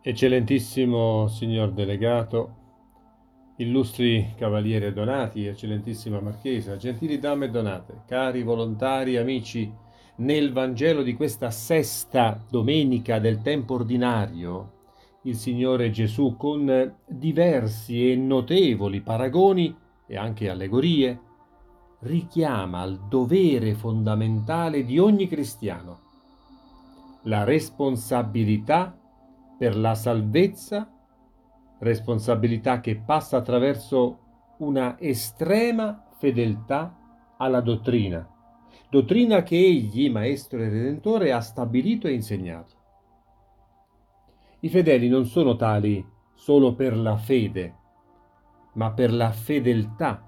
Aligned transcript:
Eccellentissimo 0.00 1.26
signor 1.26 1.72
delegato, 1.72 2.54
illustri 3.56 4.32
cavalieri 4.36 4.92
donati, 4.92 5.44
eccellentissima 5.44 6.20
marchesa, 6.20 6.76
gentili 6.76 7.18
dame 7.18 7.50
donate, 7.50 8.02
cari 8.06 8.44
volontari, 8.44 9.16
amici, 9.16 9.68
nel 10.18 10.52
Vangelo 10.52 11.02
di 11.02 11.14
questa 11.14 11.50
sesta 11.50 12.40
domenica 12.48 13.18
del 13.18 13.42
tempo 13.42 13.74
ordinario, 13.74 14.72
il 15.22 15.34
Signore 15.34 15.90
Gesù 15.90 16.36
con 16.36 16.94
diversi 17.04 18.12
e 18.12 18.14
notevoli 18.14 19.00
paragoni 19.00 19.76
e 20.06 20.16
anche 20.16 20.48
allegorie 20.48 21.20
richiama 22.02 22.82
al 22.82 23.00
dovere 23.08 23.74
fondamentale 23.74 24.84
di 24.84 24.96
ogni 25.00 25.26
cristiano, 25.26 25.98
la 27.24 27.42
responsabilità 27.42 28.96
per 29.58 29.76
la 29.76 29.94
salvezza, 29.94 30.88
responsabilità 31.80 32.80
che 32.80 32.96
passa 32.96 33.36
attraverso 33.36 34.54
una 34.58 34.98
estrema 34.98 36.06
fedeltà 36.16 36.96
alla 37.36 37.60
dottrina, 37.60 38.26
dottrina 38.88 39.42
che 39.42 39.56
egli, 39.56 40.10
Maestro 40.10 40.60
e 40.60 40.68
Redentore, 40.68 41.32
ha 41.32 41.40
stabilito 41.40 42.06
e 42.06 42.14
insegnato. 42.14 42.76
I 44.60 44.68
fedeli 44.68 45.08
non 45.08 45.26
sono 45.26 45.56
tali 45.56 46.04
solo 46.34 46.74
per 46.74 46.96
la 46.96 47.16
fede, 47.16 47.76
ma 48.74 48.92
per 48.92 49.12
la 49.12 49.30
fedeltà 49.30 50.24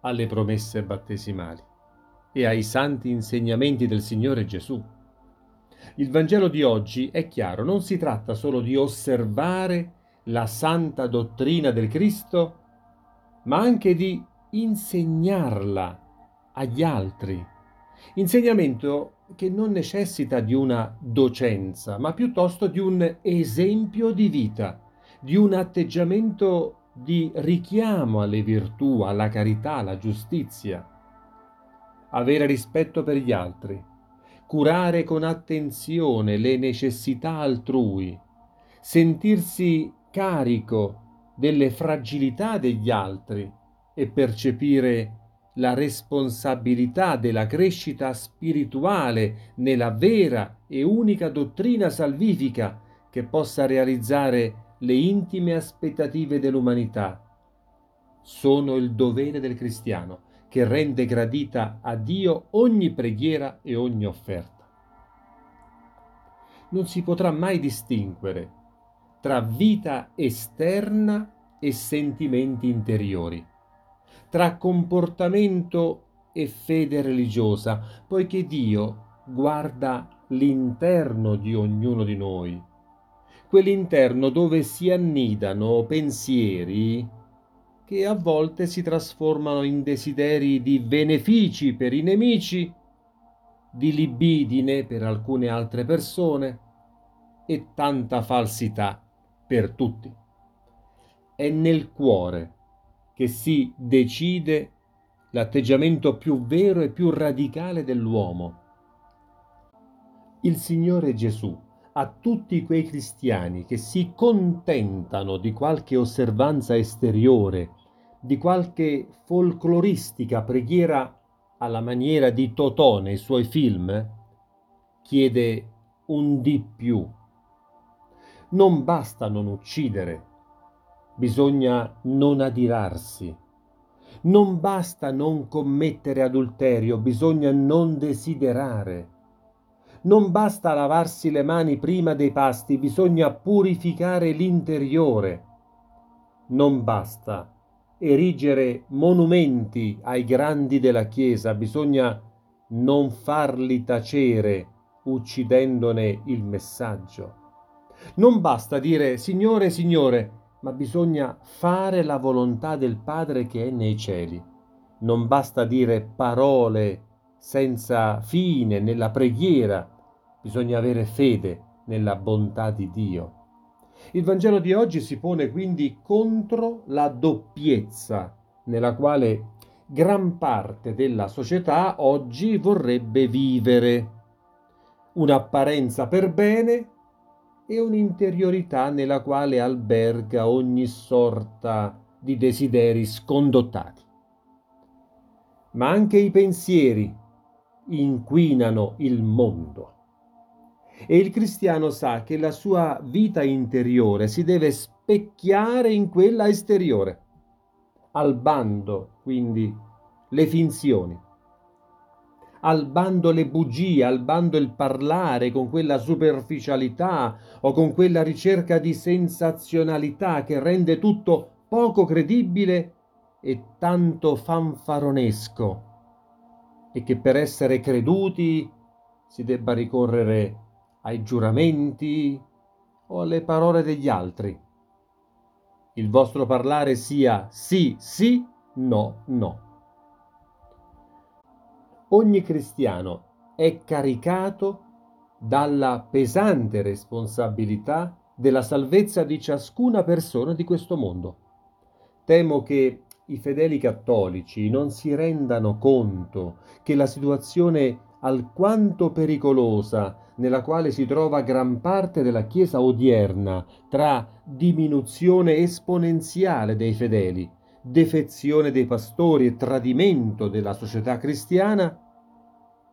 alle 0.00 0.26
promesse 0.26 0.82
battesimali 0.82 1.62
e 2.32 2.46
ai 2.46 2.62
santi 2.62 3.10
insegnamenti 3.10 3.86
del 3.86 4.00
Signore 4.00 4.44
Gesù. 4.44 4.82
Il 5.96 6.10
Vangelo 6.10 6.48
di 6.48 6.62
oggi 6.62 7.08
è 7.12 7.28
chiaro, 7.28 7.64
non 7.64 7.82
si 7.82 7.96
tratta 7.96 8.34
solo 8.34 8.60
di 8.60 8.76
osservare 8.76 9.92
la 10.24 10.46
santa 10.46 11.06
dottrina 11.06 11.70
del 11.70 11.88
Cristo, 11.88 12.58
ma 13.44 13.58
anche 13.58 13.94
di 13.94 14.22
insegnarla 14.50 16.00
agli 16.52 16.82
altri. 16.82 17.44
Insegnamento 18.14 19.14
che 19.36 19.48
non 19.48 19.70
necessita 19.70 20.40
di 20.40 20.54
una 20.54 20.96
docenza, 20.98 21.98
ma 21.98 22.12
piuttosto 22.12 22.66
di 22.66 22.78
un 22.78 23.16
esempio 23.22 24.10
di 24.12 24.28
vita, 24.28 24.80
di 25.20 25.36
un 25.36 25.52
atteggiamento 25.52 26.76
di 26.92 27.30
richiamo 27.36 28.22
alle 28.22 28.42
virtù, 28.42 29.02
alla 29.02 29.28
carità, 29.28 29.74
alla 29.74 29.98
giustizia. 29.98 30.86
Avere 32.10 32.46
rispetto 32.46 33.04
per 33.04 33.16
gli 33.16 33.30
altri, 33.30 33.82
curare 34.50 35.04
con 35.04 35.22
attenzione 35.22 36.36
le 36.36 36.56
necessità 36.56 37.36
altrui, 37.36 38.18
sentirsi 38.80 39.94
carico 40.10 41.34
delle 41.36 41.70
fragilità 41.70 42.58
degli 42.58 42.90
altri 42.90 43.48
e 43.94 44.08
percepire 44.08 45.18
la 45.54 45.74
responsabilità 45.74 47.14
della 47.14 47.46
crescita 47.46 48.12
spirituale 48.12 49.52
nella 49.58 49.92
vera 49.92 50.62
e 50.66 50.82
unica 50.82 51.28
dottrina 51.28 51.88
salvifica 51.88 52.80
che 53.08 53.22
possa 53.22 53.66
realizzare 53.66 54.74
le 54.80 54.94
intime 54.94 55.54
aspettative 55.54 56.40
dell'umanità. 56.40 57.22
Sono 58.20 58.74
il 58.74 58.94
dovere 58.94 59.38
del 59.38 59.54
cristiano 59.54 60.22
che 60.50 60.64
rende 60.66 61.06
gradita 61.06 61.78
a 61.80 61.94
Dio 61.94 62.48
ogni 62.50 62.90
preghiera 62.90 63.60
e 63.62 63.76
ogni 63.76 64.04
offerta. 64.04 64.68
Non 66.70 66.86
si 66.86 67.02
potrà 67.02 67.30
mai 67.30 67.60
distinguere 67.60 68.58
tra 69.20 69.40
vita 69.40 70.10
esterna 70.16 71.58
e 71.60 71.72
sentimenti 71.72 72.68
interiori, 72.68 73.46
tra 74.28 74.56
comportamento 74.56 76.06
e 76.32 76.46
fede 76.48 77.00
religiosa, 77.00 77.80
poiché 78.08 78.44
Dio 78.46 79.22
guarda 79.26 80.08
l'interno 80.28 81.36
di 81.36 81.54
ognuno 81.54 82.02
di 82.02 82.16
noi, 82.16 82.60
quell'interno 83.48 84.30
dove 84.30 84.62
si 84.62 84.90
annidano 84.90 85.84
pensieri 85.84 87.06
che 87.90 88.06
a 88.06 88.14
volte 88.14 88.68
si 88.68 88.84
trasformano 88.84 89.64
in 89.64 89.82
desideri 89.82 90.62
di 90.62 90.78
benefici 90.78 91.74
per 91.74 91.92
i 91.92 92.02
nemici, 92.02 92.72
di 93.72 93.92
libidine 93.92 94.84
per 94.84 95.02
alcune 95.02 95.48
altre 95.48 95.84
persone 95.84 96.60
e 97.46 97.70
tanta 97.74 98.22
falsità 98.22 99.02
per 99.44 99.72
tutti. 99.72 100.14
È 101.34 101.50
nel 101.50 101.90
cuore 101.90 102.54
che 103.12 103.26
si 103.26 103.74
decide 103.76 104.70
l'atteggiamento 105.32 106.16
più 106.16 106.44
vero 106.44 106.82
e 106.82 106.90
più 106.90 107.10
radicale 107.10 107.82
dell'uomo. 107.82 108.58
Il 110.42 110.54
Signore 110.58 111.12
Gesù 111.14 111.60
a 111.94 112.06
tutti 112.06 112.64
quei 112.64 112.84
cristiani 112.84 113.64
che 113.64 113.76
si 113.76 114.12
contentano 114.14 115.38
di 115.38 115.52
qualche 115.52 115.96
osservanza 115.96 116.76
esteriore 116.76 117.78
di 118.20 118.36
qualche 118.36 119.08
folcloristica 119.24 120.42
preghiera 120.42 121.18
alla 121.58 121.80
maniera 121.80 122.30
di 122.30 122.52
Totò 122.52 123.00
nei 123.00 123.16
suoi 123.16 123.44
film, 123.44 124.08
chiede 125.02 125.72
un 126.06 126.42
di 126.42 126.62
più. 126.76 127.06
Non 128.50 128.84
basta 128.84 129.28
non 129.28 129.46
uccidere, 129.46 130.24
bisogna 131.16 131.98
non 132.02 132.40
adirarsi. 132.40 133.34
Non 134.22 134.60
basta 134.60 135.10
non 135.12 135.48
commettere 135.48 136.22
adulterio, 136.22 136.98
bisogna 136.98 137.50
non 137.52 137.96
desiderare. 137.96 139.08
Non 140.02 140.30
basta 140.30 140.74
lavarsi 140.74 141.30
le 141.30 141.42
mani 141.42 141.78
prima 141.78 142.14
dei 142.14 142.32
pasti, 142.32 142.76
bisogna 142.76 143.30
purificare 143.32 144.32
l'interiore. 144.32 145.44
Non 146.48 146.82
basta 146.82 147.54
erigere 148.02 148.84
monumenti 148.88 149.98
ai 150.02 150.24
grandi 150.24 150.80
della 150.80 151.06
Chiesa, 151.06 151.54
bisogna 151.54 152.18
non 152.70 153.10
farli 153.10 153.84
tacere 153.84 154.66
uccidendone 155.04 156.22
il 156.26 156.42
messaggio. 156.42 157.34
Non 158.14 158.40
basta 158.40 158.78
dire 158.78 159.18
Signore, 159.18 159.68
Signore, 159.68 160.38
ma 160.62 160.72
bisogna 160.72 161.36
fare 161.40 162.02
la 162.02 162.16
volontà 162.16 162.76
del 162.76 162.96
Padre 162.96 163.46
che 163.46 163.66
è 163.66 163.70
nei 163.70 163.96
cieli. 163.98 164.42
Non 165.00 165.26
basta 165.26 165.64
dire 165.64 166.00
parole 166.00 167.04
senza 167.38 168.20
fine 168.20 168.80
nella 168.80 169.10
preghiera, 169.10 169.88
bisogna 170.42 170.78
avere 170.78 171.04
fede 171.04 171.62
nella 171.86 172.16
bontà 172.16 172.70
di 172.70 172.90
Dio. 172.90 173.39
Il 174.12 174.24
Vangelo 174.24 174.58
di 174.58 174.72
oggi 174.72 175.00
si 175.00 175.18
pone 175.18 175.50
quindi 175.50 175.98
contro 176.02 176.82
la 176.86 177.08
doppiezza 177.08 178.36
nella 178.64 178.94
quale 178.94 179.58
gran 179.86 180.38
parte 180.38 180.94
della 180.94 181.28
società 181.28 181.96
oggi 181.98 182.56
vorrebbe 182.56 183.28
vivere. 183.28 184.18
Un'apparenza 185.14 186.06
per 186.06 186.32
bene 186.32 186.88
e 187.66 187.80
un'interiorità 187.80 188.90
nella 188.90 189.20
quale 189.20 189.60
alberga 189.60 190.48
ogni 190.48 190.86
sorta 190.86 191.96
di 192.18 192.36
desideri 192.36 193.04
scondottati. 193.04 194.02
Ma 195.72 195.88
anche 195.88 196.18
i 196.18 196.30
pensieri 196.30 197.16
inquinano 197.88 198.94
il 198.98 199.22
mondo. 199.22 199.99
E 201.06 201.16
il 201.16 201.30
cristiano 201.30 201.90
sa 201.90 202.22
che 202.22 202.36
la 202.36 202.50
sua 202.50 203.00
vita 203.02 203.42
interiore 203.42 204.28
si 204.28 204.44
deve 204.44 204.70
specchiare 204.70 205.92
in 205.92 206.08
quella 206.08 206.48
esteriore. 206.48 207.22
Al 208.12 208.36
bando, 208.36 209.18
quindi, 209.22 209.74
le 210.30 210.46
finzioni. 210.46 211.18
Al 212.62 212.86
bando 212.86 213.30
le 213.30 213.46
bugie, 213.46 214.04
al 214.04 214.20
bando 214.20 214.58
il 214.58 214.72
parlare 214.72 215.50
con 215.50 215.70
quella 215.70 215.96
superficialità 215.98 217.36
o 217.60 217.72
con 217.72 217.94
quella 217.94 218.22
ricerca 218.22 218.78
di 218.78 218.92
sensazionalità 218.92 220.44
che 220.44 220.60
rende 220.60 220.98
tutto 220.98 221.64
poco 221.68 222.04
credibile 222.04 222.94
e 223.40 223.62
tanto 223.78 224.36
fanfaronesco 224.36 225.84
e 226.92 227.02
che 227.02 227.16
per 227.16 227.36
essere 227.36 227.80
creduti 227.80 228.70
si 229.26 229.44
debba 229.44 229.72
ricorrere 229.72 230.68
ai 231.02 231.22
giuramenti 231.22 232.40
o 233.06 233.20
alle 233.20 233.42
parole 233.42 233.82
degli 233.82 234.08
altri. 234.08 234.58
Il 235.94 236.10
vostro 236.10 236.46
parlare 236.46 236.94
sia 236.94 237.48
sì, 237.50 237.96
sì, 237.98 238.46
no, 238.74 239.22
no. 239.26 239.68
Ogni 242.10 242.42
cristiano 242.42 243.54
è 243.56 243.78
caricato 243.84 244.84
dalla 245.38 246.06
pesante 246.10 246.82
responsabilità 246.82 248.16
della 248.34 248.62
salvezza 248.62 249.24
di 249.24 249.40
ciascuna 249.40 250.02
persona 250.02 250.54
di 250.54 250.64
questo 250.64 250.96
mondo. 250.96 251.36
Temo 252.24 252.62
che 252.62 253.04
i 253.26 253.36
fedeli 253.38 253.78
cattolici 253.78 254.68
non 254.70 254.90
si 254.90 255.14
rendano 255.14 255.78
conto 255.78 256.58
che 256.82 256.94
la 256.94 257.06
situazione 257.06 257.98
alquanto 258.20 259.10
pericolosa 259.10 260.16
nella 260.36 260.62
quale 260.62 260.90
si 260.90 261.06
trova 261.06 261.42
gran 261.42 261.80
parte 261.80 262.22
della 262.22 262.46
Chiesa 262.46 262.80
odierna 262.80 263.64
tra 263.88 264.26
diminuzione 264.44 265.56
esponenziale 265.56 266.76
dei 266.76 266.94
fedeli, 266.94 267.48
defezione 267.82 268.70
dei 268.70 268.86
pastori 268.86 269.46
e 269.46 269.56
tradimento 269.56 270.48
della 270.48 270.72
società 270.72 271.18
cristiana, 271.18 271.98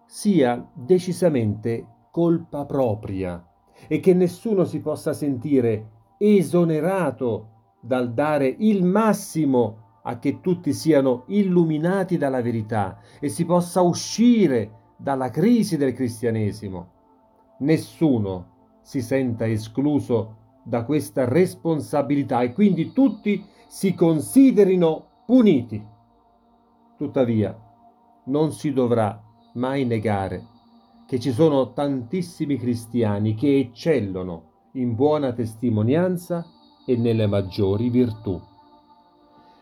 sia 0.05 0.69
decisamente 0.73 1.85
colpa 2.11 2.65
propria 2.65 3.45
e 3.87 3.99
che 3.99 4.13
nessuno 4.13 4.63
si 4.63 4.79
possa 4.79 5.13
sentire 5.13 5.91
esonerato 6.17 7.75
dal 7.81 8.13
dare 8.13 8.47
il 8.59 8.83
massimo 8.83 9.99
a 10.03 10.19
che 10.19 10.39
tutti 10.39 10.73
siano 10.73 11.23
illuminati 11.27 12.17
dalla 12.17 12.41
verità 12.41 12.99
e 13.19 13.29
si 13.29 13.45
possa 13.45 13.81
uscire 13.81 14.71
dalla 14.97 15.29
crisi 15.29 15.77
del 15.77 15.93
cristianesimo. 15.93 16.87
Nessuno 17.59 18.55
si 18.81 19.01
senta 19.01 19.47
escluso 19.47 20.35
da 20.63 20.83
questa 20.83 21.25
responsabilità 21.25 22.41
e 22.41 22.51
quindi 22.51 22.91
tutti 22.91 23.45
si 23.67 23.93
considerino 23.93 25.23
puniti. 25.25 25.85
Tuttavia, 26.97 27.57
non 28.25 28.51
si 28.51 28.73
dovrà 28.73 29.21
mai 29.53 29.85
negare 29.85 30.55
che 31.05 31.19
ci 31.19 31.31
sono 31.31 31.71
tantissimi 31.71 32.57
cristiani 32.57 33.33
che 33.35 33.57
eccellono 33.57 34.69
in 34.73 34.95
buona 34.95 35.31
testimonianza 35.31 36.45
e 36.85 36.97
nelle 36.97 37.27
maggiori 37.27 37.89
virtù. 37.89 38.39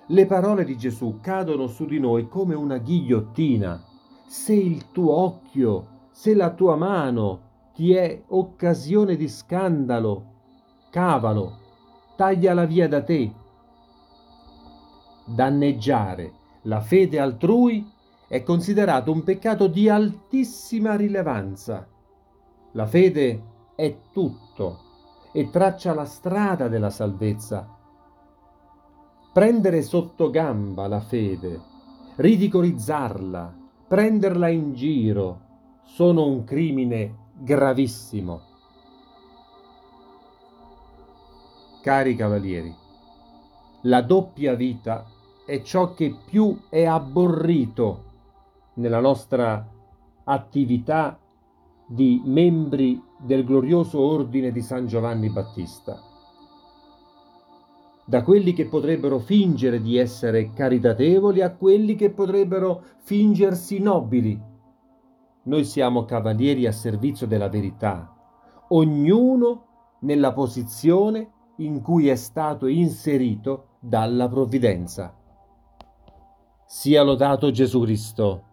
Le 0.08 0.26
parole 0.26 0.66
di 0.66 0.78
Gesù 0.78 1.20
cadono 1.22 1.68
su 1.68 1.86
di 1.86 2.00
noi 2.00 2.28
come 2.28 2.54
una 2.54 2.78
ghigliottina. 2.78 3.84
Se 4.26 4.54
il 4.54 4.92
tuo 4.92 5.14
occhio, 5.14 5.88
se 6.12 6.34
la 6.34 6.52
tua 6.52 6.76
mano 6.76 7.42
ti 7.74 7.94
è 7.94 8.24
occasione 8.28 9.16
di 9.16 9.28
scandalo, 9.28 10.34
cavalo, 10.90 11.58
tagliala 12.16 12.66
via 12.66 12.88
da 12.88 13.04
te. 13.04 13.32
Danneggiare 15.26 16.34
la 16.64 16.82
fede 16.82 17.20
altrui 17.20 17.92
è 18.28 18.44
considerato 18.44 19.12
un 19.12 19.24
peccato 19.24 19.68
di 19.68 19.90
altissima 19.90 20.96
rilevanza. 20.96 21.88
La 22.72 22.86
fede 22.86 23.44
è 23.76 23.98
tutto 24.12 24.80
e 25.32 25.50
traccia 25.50 25.94
la 25.94 26.06
strada 26.06 26.68
della 26.68 26.90
salvezza 26.90 27.76
prendere 29.36 29.82
sotto 29.82 30.30
gamba 30.30 30.88
la 30.88 31.02
fede, 31.02 31.60
ridicolizzarla, 32.16 33.54
prenderla 33.88 34.48
in 34.50 34.74
giro, 34.74 35.42
sono 35.84 36.26
un 36.26 36.44
crimine 36.44 37.30
gravissimo. 37.34 38.42
Cari 41.82 42.16
cavalieri, 42.16 42.74
la 43.82 44.02
doppia 44.02 44.56
vita 44.56 45.06
è 45.46 45.62
ciò 45.62 45.94
che 45.94 46.16
più 46.26 46.62
è 46.70 46.86
abborrito 46.86 48.04
nella 48.76 49.00
nostra 49.00 49.68
attività 50.24 51.20
di 51.86 52.22
membri 52.26 53.00
del 53.20 53.46
glorioso 53.46 54.00
ordine 54.00 54.52
di 54.52 54.62
San 54.62 54.88
Giovanni 54.88 55.30
Battista 55.30 56.14
da 58.06 58.22
quelli 58.22 58.54
che 58.54 58.68
potrebbero 58.68 59.18
fingere 59.20 59.82
di 59.82 59.98
essere 59.98 60.52
caritatevoli 60.52 61.42
a 61.42 61.54
quelli 61.56 61.96
che 61.96 62.12
potrebbero 62.12 62.84
fingersi 63.00 63.80
nobili. 63.80 64.40
Noi 65.44 65.64
siamo 65.66 66.06
cavalieri 66.06 66.68
a 66.68 66.72
servizio 66.72 67.26
della 67.28 67.50
verità, 67.50 68.16
ognuno 68.70 69.98
nella 70.02 70.34
posizione 70.34 71.32
in 71.58 71.82
cui 71.82 72.10
è 72.10 72.16
stato 72.16 72.68
inserito 72.68 73.78
dalla 73.80 74.28
provvidenza. 74.28 75.16
Sia 76.66 77.04
lodato 77.04 77.52
Gesù 77.52 77.82
Cristo. 77.82 78.44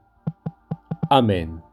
Amen. 1.08 1.70